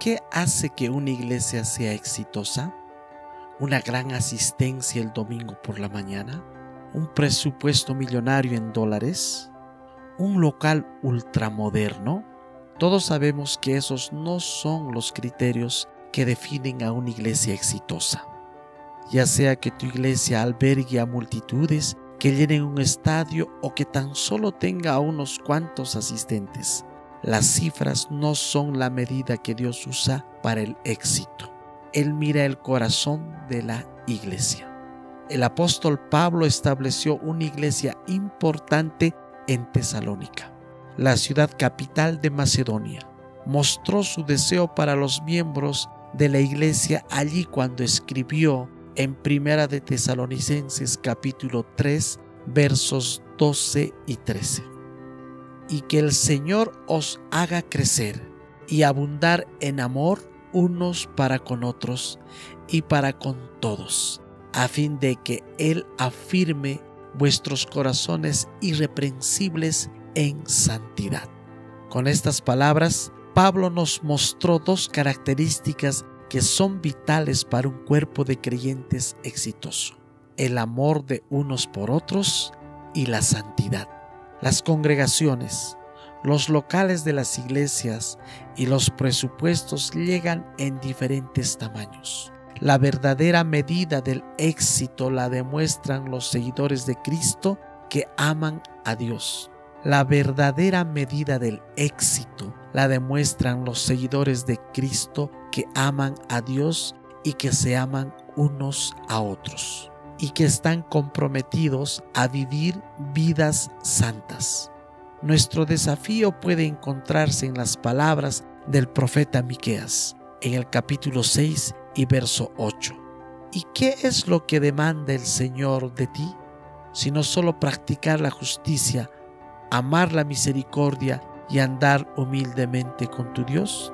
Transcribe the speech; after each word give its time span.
¿Qué 0.00 0.18
hace 0.32 0.70
que 0.70 0.88
una 0.88 1.10
iglesia 1.10 1.62
sea 1.62 1.92
exitosa? 1.92 2.74
¿Una 3.58 3.82
gran 3.82 4.12
asistencia 4.12 5.02
el 5.02 5.12
domingo 5.12 5.60
por 5.62 5.78
la 5.78 5.90
mañana? 5.90 6.42
¿Un 6.94 7.06
presupuesto 7.12 7.94
millonario 7.94 8.56
en 8.56 8.72
dólares? 8.72 9.50
¿Un 10.16 10.40
local 10.40 10.86
ultramoderno? 11.02 12.24
Todos 12.78 13.04
sabemos 13.04 13.58
que 13.60 13.76
esos 13.76 14.10
no 14.10 14.40
son 14.40 14.94
los 14.94 15.12
criterios 15.12 15.86
que 16.12 16.24
definen 16.24 16.82
a 16.82 16.92
una 16.92 17.10
iglesia 17.10 17.52
exitosa. 17.52 18.24
Ya 19.10 19.26
sea 19.26 19.56
que 19.56 19.70
tu 19.70 19.84
iglesia 19.84 20.40
albergue 20.40 20.98
a 20.98 21.04
multitudes 21.04 21.98
que 22.18 22.32
llenen 22.32 22.64
un 22.64 22.80
estadio 22.80 23.48
o 23.60 23.74
que 23.74 23.84
tan 23.84 24.14
solo 24.14 24.50
tenga 24.50 24.94
a 24.94 24.98
unos 24.98 25.38
cuantos 25.38 25.94
asistentes. 25.94 26.86
Las 27.22 27.44
cifras 27.44 28.08
no 28.10 28.34
son 28.34 28.78
la 28.78 28.88
medida 28.88 29.36
que 29.36 29.54
Dios 29.54 29.86
usa 29.86 30.26
para 30.42 30.62
el 30.62 30.76
éxito. 30.84 31.52
Él 31.92 32.14
mira 32.14 32.44
el 32.44 32.58
corazón 32.58 33.36
de 33.48 33.62
la 33.62 33.86
iglesia. 34.06 34.66
El 35.28 35.42
apóstol 35.42 36.00
Pablo 36.08 36.46
estableció 36.46 37.16
una 37.18 37.44
iglesia 37.44 37.96
importante 38.08 39.14
en 39.46 39.70
Tesalónica, 39.70 40.50
la 40.96 41.16
ciudad 41.16 41.50
capital 41.58 42.20
de 42.20 42.30
Macedonia. 42.30 43.06
Mostró 43.44 44.02
su 44.02 44.24
deseo 44.24 44.74
para 44.74 44.96
los 44.96 45.22
miembros 45.22 45.88
de 46.14 46.28
la 46.28 46.40
iglesia 46.40 47.04
allí 47.10 47.44
cuando 47.44 47.84
escribió 47.84 48.68
en 48.96 49.14
Primera 49.14 49.66
de 49.66 49.80
Tesalonicenses 49.80 50.98
capítulo 50.98 51.64
3 51.76 52.18
versos 52.46 53.22
12 53.38 53.92
y 54.06 54.16
13. 54.16 54.69
Y 55.70 55.80
que 55.82 55.98
el 56.00 56.12
Señor 56.12 56.72
os 56.86 57.18
haga 57.30 57.62
crecer 57.62 58.30
y 58.68 58.82
abundar 58.82 59.46
en 59.60 59.80
amor 59.80 60.30
unos 60.52 61.08
para 61.16 61.38
con 61.38 61.64
otros 61.64 62.18
y 62.68 62.82
para 62.82 63.18
con 63.18 63.38
todos, 63.60 64.20
a 64.52 64.68
fin 64.68 64.98
de 64.98 65.16
que 65.16 65.42
Él 65.58 65.86
afirme 65.98 66.80
vuestros 67.14 67.66
corazones 67.66 68.48
irreprensibles 68.60 69.90
en 70.14 70.46
santidad. 70.46 71.28
Con 71.88 72.06
estas 72.06 72.40
palabras, 72.40 73.12
Pablo 73.34 73.70
nos 73.70 74.02
mostró 74.02 74.58
dos 74.58 74.88
características 74.88 76.04
que 76.28 76.40
son 76.40 76.80
vitales 76.80 77.44
para 77.44 77.68
un 77.68 77.84
cuerpo 77.84 78.24
de 78.24 78.40
creyentes 78.40 79.16
exitoso. 79.24 79.94
El 80.36 80.58
amor 80.58 81.04
de 81.04 81.24
unos 81.30 81.66
por 81.66 81.90
otros 81.90 82.52
y 82.94 83.06
la 83.06 83.22
santidad. 83.22 83.99
Las 84.40 84.62
congregaciones, 84.62 85.76
los 86.24 86.48
locales 86.48 87.04
de 87.04 87.12
las 87.12 87.38
iglesias 87.38 88.18
y 88.56 88.66
los 88.66 88.88
presupuestos 88.88 89.90
llegan 89.92 90.50
en 90.56 90.80
diferentes 90.80 91.58
tamaños. 91.58 92.32
La 92.58 92.78
verdadera 92.78 93.44
medida 93.44 94.00
del 94.00 94.24
éxito 94.38 95.10
la 95.10 95.28
demuestran 95.28 96.10
los 96.10 96.26
seguidores 96.30 96.86
de 96.86 96.96
Cristo 96.96 97.58
que 97.90 98.06
aman 98.16 98.62
a 98.86 98.96
Dios. 98.96 99.50
La 99.84 100.04
verdadera 100.04 100.84
medida 100.84 101.38
del 101.38 101.62
éxito 101.76 102.54
la 102.72 102.88
demuestran 102.88 103.66
los 103.66 103.78
seguidores 103.80 104.46
de 104.46 104.58
Cristo 104.72 105.30
que 105.52 105.66
aman 105.74 106.14
a 106.30 106.40
Dios 106.40 106.94
y 107.24 107.34
que 107.34 107.52
se 107.52 107.76
aman 107.76 108.14
unos 108.36 108.94
a 109.08 109.20
otros 109.20 109.89
y 110.20 110.30
que 110.30 110.44
están 110.44 110.82
comprometidos 110.82 112.04
a 112.14 112.28
vivir 112.28 112.80
vidas 113.14 113.70
santas. 113.82 114.70
Nuestro 115.22 115.64
desafío 115.64 116.38
puede 116.40 116.66
encontrarse 116.66 117.46
en 117.46 117.54
las 117.54 117.76
palabras 117.76 118.44
del 118.66 118.88
profeta 118.88 119.42
Miqueas 119.42 120.16
en 120.42 120.54
el 120.54 120.68
capítulo 120.68 121.22
6 121.22 121.74
y 121.94 122.06
verso 122.06 122.52
8. 122.56 122.94
¿Y 123.52 123.64
qué 123.74 123.96
es 124.02 124.28
lo 124.28 124.46
que 124.46 124.60
demanda 124.60 125.12
el 125.12 125.20
Señor 125.20 125.94
de 125.94 126.06
ti? 126.06 126.34
Sino 126.92 127.22
solo 127.22 127.58
practicar 127.58 128.20
la 128.20 128.30
justicia, 128.30 129.10
amar 129.70 130.12
la 130.12 130.24
misericordia 130.24 131.22
y 131.48 131.58
andar 131.58 132.12
humildemente 132.16 133.08
con 133.08 133.32
tu 133.32 133.44
Dios? 133.44 133.92